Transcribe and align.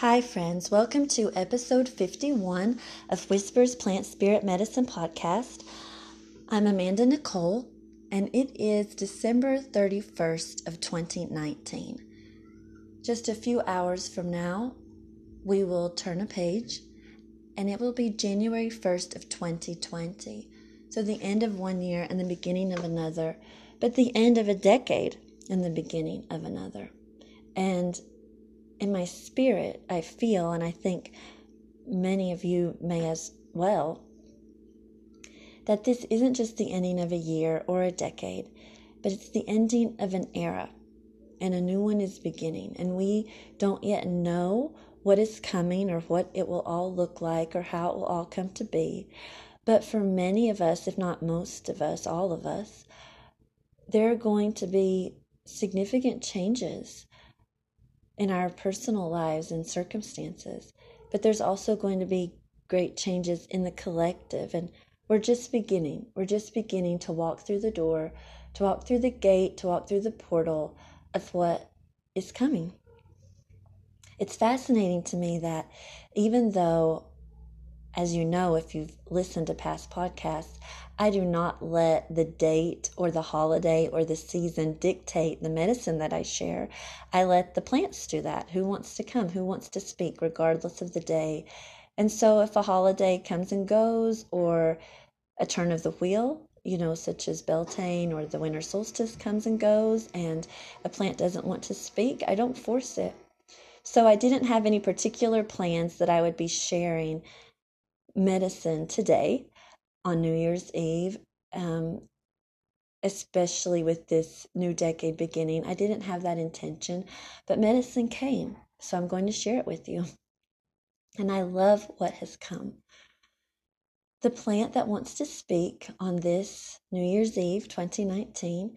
Hi, 0.00 0.22
friends. 0.22 0.70
Welcome 0.70 1.08
to 1.08 1.30
episode 1.36 1.86
51 1.86 2.80
of 3.10 3.28
Whispers 3.28 3.74
Plant 3.74 4.06
Spirit 4.06 4.42
Medicine 4.42 4.86
podcast. 4.86 5.62
I'm 6.48 6.66
Amanda 6.66 7.04
Nicole, 7.04 7.68
and 8.10 8.30
it 8.32 8.50
is 8.58 8.94
December 8.94 9.58
31st 9.58 10.66
of 10.66 10.80
2019. 10.80 12.02
Just 13.02 13.28
a 13.28 13.34
few 13.34 13.60
hours 13.66 14.08
from 14.08 14.30
now, 14.30 14.72
we 15.44 15.64
will 15.64 15.90
turn 15.90 16.22
a 16.22 16.26
page, 16.26 16.80
and 17.58 17.68
it 17.68 17.78
will 17.78 17.92
be 17.92 18.08
January 18.08 18.70
1st 18.70 19.16
of 19.16 19.28
2020. 19.28 20.48
So 20.88 21.02
the 21.02 21.20
end 21.20 21.42
of 21.42 21.58
one 21.58 21.82
year 21.82 22.06
and 22.08 22.18
the 22.18 22.24
beginning 22.24 22.72
of 22.72 22.84
another, 22.84 23.36
but 23.80 23.96
the 23.96 24.16
end 24.16 24.38
of 24.38 24.48
a 24.48 24.54
decade 24.54 25.18
and 25.50 25.62
the 25.62 25.68
beginning 25.68 26.24
of 26.30 26.46
another. 26.46 26.88
And 27.54 28.00
in 28.80 28.92
my 28.92 29.04
spirit, 29.04 29.84
I 29.88 30.00
feel, 30.00 30.52
and 30.52 30.64
I 30.64 30.70
think 30.70 31.12
many 31.86 32.32
of 32.32 32.44
you 32.44 32.76
may 32.80 33.08
as 33.08 33.32
well, 33.52 34.02
that 35.66 35.84
this 35.84 36.04
isn't 36.10 36.34
just 36.34 36.56
the 36.56 36.72
ending 36.72 36.98
of 36.98 37.12
a 37.12 37.16
year 37.16 37.62
or 37.66 37.82
a 37.82 37.92
decade, 37.92 38.48
but 39.02 39.12
it's 39.12 39.28
the 39.28 39.46
ending 39.46 39.96
of 39.98 40.14
an 40.14 40.28
era 40.34 40.70
and 41.40 41.54
a 41.54 41.60
new 41.60 41.80
one 41.80 42.00
is 42.00 42.18
beginning. 42.18 42.76
And 42.78 42.96
we 42.96 43.32
don't 43.58 43.82
yet 43.82 44.06
know 44.06 44.74
what 45.02 45.18
is 45.18 45.40
coming 45.40 45.90
or 45.90 46.00
what 46.00 46.30
it 46.34 46.46
will 46.48 46.60
all 46.62 46.94
look 46.94 47.20
like 47.20 47.56
or 47.56 47.62
how 47.62 47.90
it 47.90 47.96
will 47.96 48.04
all 48.04 48.26
come 48.26 48.50
to 48.50 48.64
be. 48.64 49.08
But 49.64 49.84
for 49.84 50.00
many 50.00 50.50
of 50.50 50.60
us, 50.60 50.86
if 50.86 50.98
not 50.98 51.22
most 51.22 51.68
of 51.68 51.80
us, 51.80 52.06
all 52.06 52.32
of 52.32 52.46
us, 52.46 52.84
there 53.88 54.10
are 54.10 54.16
going 54.16 54.52
to 54.54 54.66
be 54.66 55.14
significant 55.44 56.22
changes 56.22 57.06
in 58.20 58.30
our 58.30 58.50
personal 58.50 59.08
lives 59.08 59.50
and 59.50 59.66
circumstances. 59.66 60.74
But 61.10 61.22
there's 61.22 61.40
also 61.40 61.74
going 61.74 62.00
to 62.00 62.06
be 62.06 62.34
great 62.68 62.94
changes 62.94 63.46
in 63.46 63.64
the 63.64 63.70
collective. 63.70 64.52
And 64.52 64.70
we're 65.08 65.18
just 65.18 65.50
beginning. 65.50 66.04
We're 66.14 66.26
just 66.26 66.52
beginning 66.52 66.98
to 67.00 67.12
walk 67.12 67.40
through 67.40 67.60
the 67.60 67.70
door, 67.70 68.12
to 68.54 68.62
walk 68.62 68.86
through 68.86 68.98
the 68.98 69.10
gate, 69.10 69.56
to 69.56 69.68
walk 69.68 69.88
through 69.88 70.02
the 70.02 70.10
portal 70.10 70.76
of 71.14 71.32
what 71.32 71.70
is 72.14 72.30
coming. 72.30 72.74
It's 74.18 74.36
fascinating 74.36 75.02
to 75.04 75.16
me 75.16 75.38
that 75.38 75.70
even 76.14 76.52
though, 76.52 77.06
as 77.96 78.14
you 78.14 78.24
know, 78.24 78.54
if 78.54 78.74
you've 78.74 78.96
listened 79.08 79.48
to 79.48 79.54
past 79.54 79.90
podcasts, 79.90 80.58
I 80.98 81.10
do 81.10 81.22
not 81.24 81.62
let 81.64 82.14
the 82.14 82.24
date 82.24 82.90
or 82.96 83.10
the 83.10 83.22
holiday 83.22 83.88
or 83.88 84.04
the 84.04 84.16
season 84.16 84.74
dictate 84.74 85.42
the 85.42 85.48
medicine 85.48 85.98
that 85.98 86.12
I 86.12 86.22
share. 86.22 86.68
I 87.12 87.24
let 87.24 87.54
the 87.54 87.60
plants 87.62 88.06
do 88.06 88.20
that. 88.22 88.50
Who 88.50 88.64
wants 88.64 88.94
to 88.96 89.02
come? 89.02 89.30
Who 89.30 89.44
wants 89.44 89.68
to 89.70 89.80
speak, 89.80 90.20
regardless 90.22 90.82
of 90.82 90.92
the 90.92 91.00
day? 91.00 91.46
And 91.98 92.12
so, 92.12 92.40
if 92.40 92.54
a 92.54 92.62
holiday 92.62 93.18
comes 93.18 93.50
and 93.50 93.66
goes, 93.66 94.24
or 94.30 94.78
a 95.38 95.46
turn 95.46 95.72
of 95.72 95.82
the 95.82 95.90
wheel, 95.90 96.42
you 96.62 96.78
know, 96.78 96.94
such 96.94 97.28
as 97.28 97.42
Beltane 97.42 98.12
or 98.12 98.24
the 98.24 98.38
winter 98.38 98.60
solstice 98.60 99.16
comes 99.16 99.46
and 99.46 99.58
goes, 99.58 100.08
and 100.14 100.46
a 100.84 100.88
plant 100.88 101.18
doesn't 101.18 101.46
want 101.46 101.62
to 101.64 101.74
speak, 101.74 102.22
I 102.28 102.34
don't 102.34 102.56
force 102.56 102.98
it. 102.98 103.14
So, 103.82 104.06
I 104.06 104.14
didn't 104.16 104.46
have 104.46 104.66
any 104.66 104.78
particular 104.80 105.42
plans 105.42 105.96
that 105.96 106.10
I 106.10 106.20
would 106.22 106.36
be 106.36 106.46
sharing 106.46 107.22
medicine 108.14 108.86
today 108.86 109.46
on 110.04 110.20
New 110.20 110.34
Year's 110.34 110.70
Eve, 110.74 111.18
um, 111.52 112.02
especially 113.02 113.82
with 113.82 114.08
this 114.08 114.46
new 114.54 114.74
decade 114.74 115.16
beginning. 115.16 115.64
I 115.66 115.74
didn't 115.74 116.02
have 116.02 116.22
that 116.22 116.38
intention, 116.38 117.04
but 117.46 117.58
medicine 117.58 118.08
came. 118.08 118.56
So 118.80 118.96
I'm 118.96 119.08
going 119.08 119.26
to 119.26 119.32
share 119.32 119.58
it 119.58 119.66
with 119.66 119.88
you. 119.88 120.06
And 121.18 121.30
I 121.30 121.42
love 121.42 121.90
what 121.98 122.12
has 122.14 122.36
come. 122.36 122.74
The 124.22 124.30
plant 124.30 124.74
that 124.74 124.88
wants 124.88 125.14
to 125.14 125.26
speak 125.26 125.88
on 125.98 126.16
this 126.16 126.78
New 126.92 127.02
Year's 127.02 127.38
Eve 127.38 127.68
2019 127.68 128.76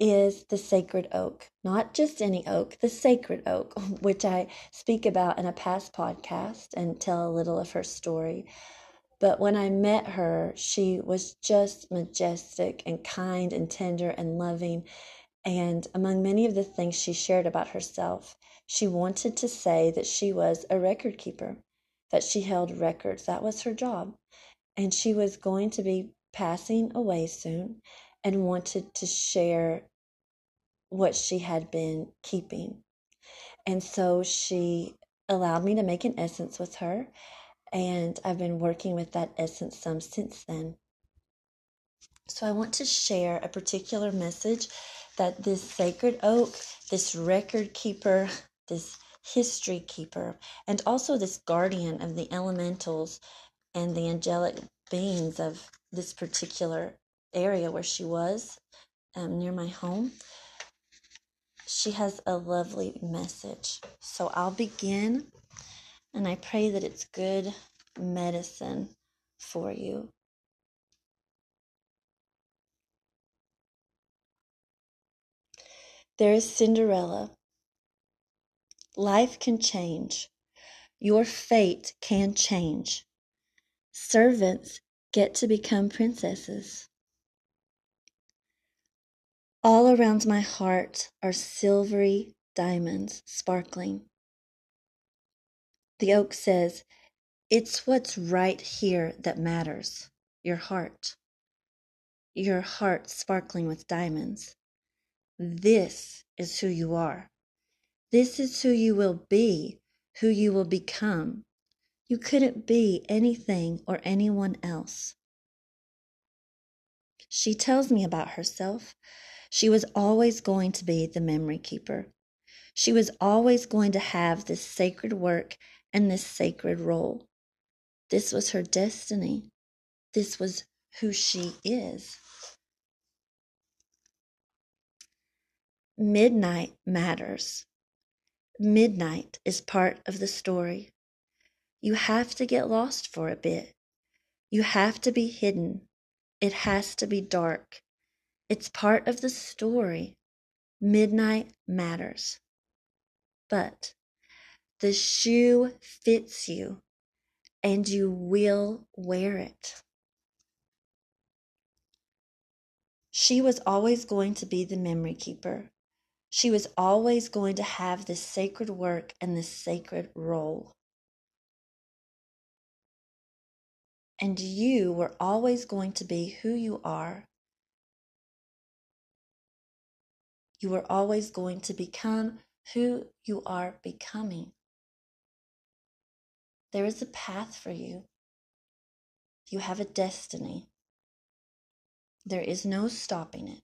is 0.00 0.44
the 0.44 0.58
sacred 0.58 1.08
oak. 1.12 1.50
Not 1.62 1.94
just 1.94 2.20
any 2.20 2.46
oak, 2.46 2.78
the 2.80 2.88
sacred 2.88 3.42
oak, 3.46 3.78
which 4.00 4.24
I 4.24 4.48
speak 4.70 5.06
about 5.06 5.38
in 5.38 5.46
a 5.46 5.52
past 5.52 5.92
podcast 5.92 6.74
and 6.74 7.00
tell 7.00 7.28
a 7.28 7.30
little 7.30 7.58
of 7.58 7.72
her 7.72 7.84
story. 7.84 8.46
But 9.20 9.38
when 9.38 9.56
I 9.56 9.70
met 9.70 10.06
her, 10.08 10.52
she 10.56 11.00
was 11.00 11.34
just 11.34 11.90
majestic 11.90 12.82
and 12.84 13.04
kind 13.04 13.52
and 13.52 13.70
tender 13.70 14.10
and 14.10 14.38
loving. 14.38 14.84
And 15.44 15.86
among 15.94 16.22
many 16.22 16.46
of 16.46 16.54
the 16.54 16.64
things 16.64 16.94
she 16.94 17.12
shared 17.12 17.46
about 17.46 17.68
herself, 17.68 18.36
she 18.66 18.88
wanted 18.88 19.36
to 19.38 19.48
say 19.48 19.90
that 19.92 20.06
she 20.06 20.32
was 20.32 20.66
a 20.68 20.80
record 20.80 21.18
keeper, 21.18 21.58
that 22.10 22.22
she 22.22 22.40
held 22.40 22.76
records. 22.76 23.26
That 23.26 23.42
was 23.42 23.62
her 23.62 23.74
job. 23.74 24.14
And 24.76 24.92
she 24.92 25.14
was 25.14 25.36
going 25.36 25.70
to 25.70 25.82
be 25.82 26.10
passing 26.32 26.90
away 26.96 27.28
soon 27.28 27.80
and 28.24 28.44
wanted 28.44 28.94
to 28.94 29.06
share 29.06 29.82
what 30.88 31.14
she 31.14 31.38
had 31.38 31.70
been 31.70 32.08
keeping. 32.22 32.78
And 33.66 33.82
so 33.82 34.22
she 34.22 34.94
allowed 35.28 35.64
me 35.64 35.74
to 35.76 35.82
make 35.82 36.04
an 36.04 36.18
essence 36.18 36.58
with 36.58 36.76
her 36.76 37.06
and 37.74 38.20
I've 38.24 38.38
been 38.38 38.60
working 38.60 38.94
with 38.94 39.12
that 39.12 39.32
essence 39.36 39.76
some 39.76 40.00
since 40.00 40.44
then. 40.44 40.76
So 42.28 42.46
I 42.46 42.52
want 42.52 42.72
to 42.74 42.84
share 42.84 43.40
a 43.42 43.48
particular 43.48 44.12
message 44.12 44.68
that 45.18 45.42
this 45.42 45.62
sacred 45.62 46.20
oak, 46.22 46.54
this 46.90 47.16
record 47.16 47.74
keeper, 47.74 48.28
this 48.68 48.96
history 49.24 49.80
keeper, 49.80 50.38
and 50.68 50.82
also 50.86 51.18
this 51.18 51.38
guardian 51.38 52.00
of 52.00 52.14
the 52.14 52.32
elementals 52.32 53.20
and 53.74 53.96
the 53.96 54.08
angelic 54.08 54.56
beings 54.90 55.40
of 55.40 55.68
this 55.92 56.12
particular 56.12 56.94
area 57.34 57.70
where 57.70 57.82
she 57.82 58.04
was 58.04 58.58
um, 59.16 59.38
near 59.38 59.52
my 59.52 59.68
home. 59.68 60.12
She 61.66 61.92
has 61.92 62.20
a 62.26 62.36
lovely 62.36 62.98
message. 63.02 63.80
So 64.00 64.30
I'll 64.34 64.50
begin 64.50 65.26
and 66.14 66.28
I 66.28 66.36
pray 66.36 66.70
that 66.70 66.84
it's 66.84 67.04
good 67.04 67.52
medicine 67.98 68.90
for 69.38 69.72
you. 69.72 70.10
There 76.18 76.32
is 76.32 76.48
Cinderella. 76.48 77.32
Life 78.96 79.40
can 79.40 79.58
change. 79.58 80.28
Your 81.00 81.24
fate 81.24 81.94
can 82.00 82.34
change. 82.34 83.04
Servants 83.92 84.80
get 85.12 85.34
to 85.36 85.48
become 85.48 85.88
princesses. 85.88 86.88
All 89.64 89.88
around 89.88 90.26
my 90.26 90.42
heart 90.42 91.08
are 91.22 91.32
silvery 91.32 92.34
diamonds 92.54 93.22
sparkling. 93.24 94.02
The 96.00 96.12
oak 96.12 96.34
says, 96.34 96.84
It's 97.48 97.86
what's 97.86 98.18
right 98.18 98.60
here 98.60 99.14
that 99.20 99.38
matters 99.38 100.10
your 100.42 100.56
heart. 100.56 101.16
Your 102.34 102.60
heart 102.60 103.08
sparkling 103.08 103.66
with 103.66 103.88
diamonds. 103.88 104.54
This 105.38 106.24
is 106.36 106.60
who 106.60 106.68
you 106.68 106.94
are. 106.94 107.30
This 108.12 108.38
is 108.38 108.60
who 108.60 108.70
you 108.70 108.94
will 108.94 109.24
be, 109.30 109.78
who 110.20 110.28
you 110.28 110.52
will 110.52 110.66
become. 110.66 111.42
You 112.08 112.18
couldn't 112.18 112.66
be 112.66 113.06
anything 113.08 113.80
or 113.86 114.00
anyone 114.04 114.56
else. 114.62 115.14
She 117.30 117.54
tells 117.54 117.90
me 117.90 118.04
about 118.04 118.32
herself. 118.32 118.94
She 119.54 119.68
was 119.68 119.84
always 119.94 120.40
going 120.40 120.72
to 120.72 120.84
be 120.84 121.06
the 121.06 121.20
memory 121.20 121.58
keeper. 121.58 122.08
She 122.74 122.92
was 122.92 123.12
always 123.20 123.66
going 123.66 123.92
to 123.92 124.00
have 124.00 124.46
this 124.46 124.60
sacred 124.60 125.12
work 125.12 125.56
and 125.92 126.10
this 126.10 126.26
sacred 126.26 126.80
role. 126.80 127.28
This 128.10 128.32
was 128.32 128.50
her 128.50 128.64
destiny. 128.64 129.52
This 130.12 130.40
was 130.40 130.64
who 130.98 131.12
she 131.12 131.52
is. 131.62 132.16
Midnight 135.96 136.72
matters. 136.84 137.64
Midnight 138.58 139.38
is 139.44 139.60
part 139.60 140.00
of 140.04 140.18
the 140.18 140.26
story. 140.26 140.90
You 141.80 141.94
have 141.94 142.34
to 142.34 142.44
get 142.44 142.68
lost 142.68 143.14
for 143.14 143.28
a 143.28 143.36
bit. 143.36 143.72
You 144.50 144.64
have 144.64 145.00
to 145.02 145.12
be 145.12 145.28
hidden. 145.28 145.82
It 146.40 146.52
has 146.52 146.96
to 146.96 147.06
be 147.06 147.20
dark. 147.20 147.83
It's 148.54 148.68
part 148.68 149.08
of 149.08 149.20
the 149.20 149.30
story. 149.30 150.16
Midnight 150.80 151.54
matters. 151.66 152.38
But 153.50 153.94
the 154.78 154.92
shoe 154.92 155.72
fits 155.80 156.48
you 156.48 156.80
and 157.64 157.88
you 157.88 158.12
will 158.12 158.86
wear 158.96 159.38
it. 159.38 159.82
She 163.10 163.42
was 163.42 163.58
always 163.66 164.04
going 164.04 164.34
to 164.34 164.46
be 164.46 164.64
the 164.64 164.76
memory 164.76 165.14
keeper. 165.14 165.72
She 166.30 166.52
was 166.52 166.68
always 166.76 167.28
going 167.28 167.56
to 167.56 167.64
have 167.64 168.04
this 168.04 168.22
sacred 168.22 168.70
work 168.70 169.14
and 169.20 169.36
this 169.36 169.48
sacred 169.48 170.10
role. 170.14 170.76
And 174.20 174.38
you 174.38 174.92
were 174.92 175.16
always 175.18 175.64
going 175.64 175.90
to 175.94 176.04
be 176.04 176.38
who 176.42 176.54
you 176.54 176.80
are. 176.84 177.26
You 180.64 180.74
are 180.76 180.90
always 180.90 181.30
going 181.30 181.60
to 181.60 181.74
become 181.74 182.38
who 182.72 183.08
you 183.22 183.42
are 183.44 183.74
becoming. 183.82 184.52
There 186.72 186.86
is 186.86 187.02
a 187.02 187.06
path 187.06 187.54
for 187.54 187.70
you. 187.70 188.04
You 189.50 189.58
have 189.58 189.78
a 189.78 189.84
destiny. 189.84 190.70
There 192.24 192.40
is 192.40 192.64
no 192.64 192.88
stopping 192.88 193.46
it. 193.46 193.60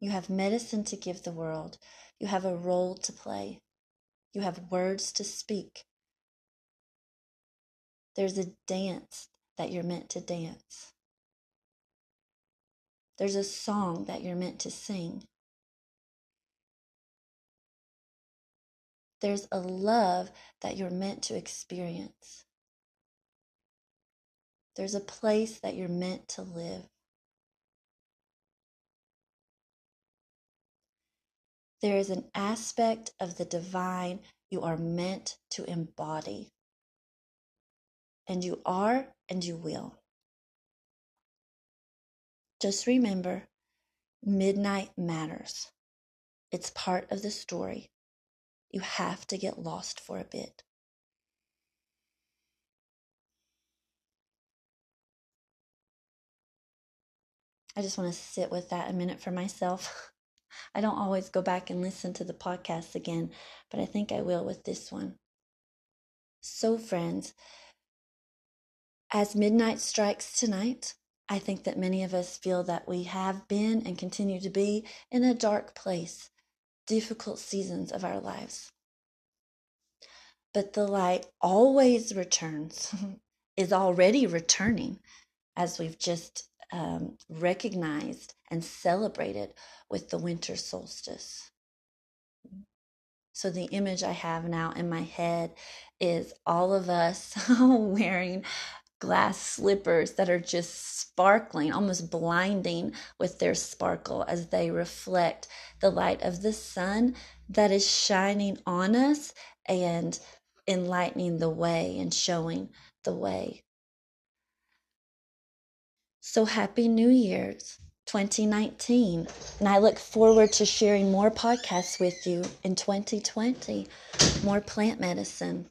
You 0.00 0.10
have 0.10 0.28
medicine 0.28 0.82
to 0.86 0.96
give 0.96 1.22
the 1.22 1.30
world. 1.30 1.78
You 2.18 2.26
have 2.26 2.44
a 2.44 2.56
role 2.56 2.96
to 2.96 3.12
play. 3.12 3.60
You 4.32 4.40
have 4.40 4.72
words 4.72 5.12
to 5.12 5.22
speak. 5.22 5.84
There's 8.16 8.38
a 8.38 8.56
dance 8.66 9.28
that 9.56 9.70
you're 9.70 9.84
meant 9.84 10.10
to 10.10 10.20
dance. 10.20 10.94
There's 13.20 13.36
a 13.36 13.44
song 13.44 14.06
that 14.06 14.22
you're 14.22 14.34
meant 14.34 14.60
to 14.60 14.72
sing. 14.72 15.24
There's 19.20 19.46
a 19.52 19.60
love 19.60 20.30
that 20.62 20.78
you're 20.78 20.90
meant 20.90 21.22
to 21.24 21.36
experience. 21.36 22.46
There's 24.76 24.94
a 24.94 25.00
place 25.00 25.60
that 25.60 25.76
you're 25.76 25.88
meant 25.88 26.28
to 26.30 26.42
live. 26.42 26.86
There 31.82 31.98
is 31.98 32.10
an 32.10 32.24
aspect 32.34 33.12
of 33.20 33.36
the 33.36 33.44
divine 33.44 34.20
you 34.50 34.62
are 34.62 34.78
meant 34.78 35.36
to 35.50 35.70
embody. 35.70 36.48
And 38.26 38.42
you 38.42 38.62
are 38.64 39.08
and 39.28 39.44
you 39.44 39.56
will. 39.58 39.99
Just 42.60 42.86
remember 42.86 43.48
midnight 44.22 44.90
matters. 44.96 45.70
It's 46.52 46.70
part 46.70 47.10
of 47.10 47.22
the 47.22 47.30
story. 47.30 47.90
You 48.70 48.80
have 48.80 49.26
to 49.28 49.38
get 49.38 49.58
lost 49.58 49.98
for 49.98 50.18
a 50.18 50.24
bit. 50.24 50.62
I 57.74 57.80
just 57.80 57.96
want 57.96 58.12
to 58.12 58.18
sit 58.18 58.50
with 58.50 58.68
that 58.68 58.90
a 58.90 58.92
minute 58.92 59.20
for 59.20 59.30
myself. 59.30 60.12
I 60.74 60.82
don't 60.82 60.98
always 60.98 61.30
go 61.30 61.40
back 61.40 61.70
and 61.70 61.80
listen 61.80 62.12
to 62.14 62.24
the 62.24 62.34
podcast 62.34 62.94
again, 62.94 63.30
but 63.70 63.80
I 63.80 63.86
think 63.86 64.12
I 64.12 64.20
will 64.20 64.44
with 64.44 64.64
this 64.64 64.92
one. 64.92 65.14
So, 66.42 66.76
friends, 66.76 67.32
as 69.12 69.34
midnight 69.34 69.80
strikes 69.80 70.38
tonight, 70.38 70.94
I 71.30 71.38
think 71.38 71.62
that 71.64 71.78
many 71.78 72.02
of 72.02 72.12
us 72.12 72.36
feel 72.36 72.64
that 72.64 72.88
we 72.88 73.04
have 73.04 73.46
been 73.46 73.86
and 73.86 73.96
continue 73.96 74.40
to 74.40 74.50
be 74.50 74.84
in 75.12 75.22
a 75.22 75.32
dark 75.32 75.76
place, 75.76 76.28
difficult 76.88 77.38
seasons 77.38 77.92
of 77.92 78.04
our 78.04 78.20
lives. 78.20 78.72
But 80.52 80.72
the 80.72 80.88
light 80.88 81.26
always 81.40 82.16
returns, 82.16 82.92
is 83.56 83.72
already 83.72 84.26
returning, 84.26 84.98
as 85.56 85.78
we've 85.78 85.98
just 85.98 86.48
um, 86.72 87.16
recognized 87.28 88.34
and 88.50 88.64
celebrated 88.64 89.54
with 89.88 90.10
the 90.10 90.18
winter 90.18 90.56
solstice. 90.56 91.52
So, 93.32 93.50
the 93.50 93.66
image 93.66 94.02
I 94.02 94.12
have 94.12 94.44
now 94.48 94.72
in 94.72 94.88
my 94.88 95.02
head 95.02 95.52
is 96.00 96.34
all 96.44 96.74
of 96.74 96.90
us 96.90 97.34
wearing 97.60 98.44
glass 99.00 99.38
slippers 99.38 100.12
that 100.12 100.30
are 100.30 100.38
just 100.38 101.00
sparkling, 101.00 101.72
almost 101.72 102.10
blinding 102.10 102.92
with 103.18 103.38
their 103.38 103.54
sparkle 103.54 104.24
as 104.28 104.48
they 104.48 104.70
reflect 104.70 105.48
the 105.80 105.90
light 105.90 106.22
of 106.22 106.42
the 106.42 106.52
sun 106.52 107.16
that 107.48 107.72
is 107.72 107.90
shining 107.90 108.58
on 108.66 108.94
us 108.94 109.34
and 109.66 110.20
enlightening 110.68 111.38
the 111.38 111.50
way 111.50 111.98
and 111.98 112.14
showing 112.14 112.68
the 113.04 113.14
way. 113.14 113.64
So, 116.20 116.44
Happy 116.44 116.86
New 116.86 117.08
Year's 117.08 117.78
2019. 118.06 119.26
And 119.58 119.68
I 119.68 119.78
look 119.78 119.98
forward 119.98 120.52
to 120.54 120.66
sharing 120.66 121.10
more 121.10 121.30
podcasts 121.30 121.98
with 121.98 122.26
you 122.26 122.44
in 122.62 122.74
2020, 122.74 123.86
more 124.44 124.60
plant 124.60 125.00
medicine. 125.00 125.70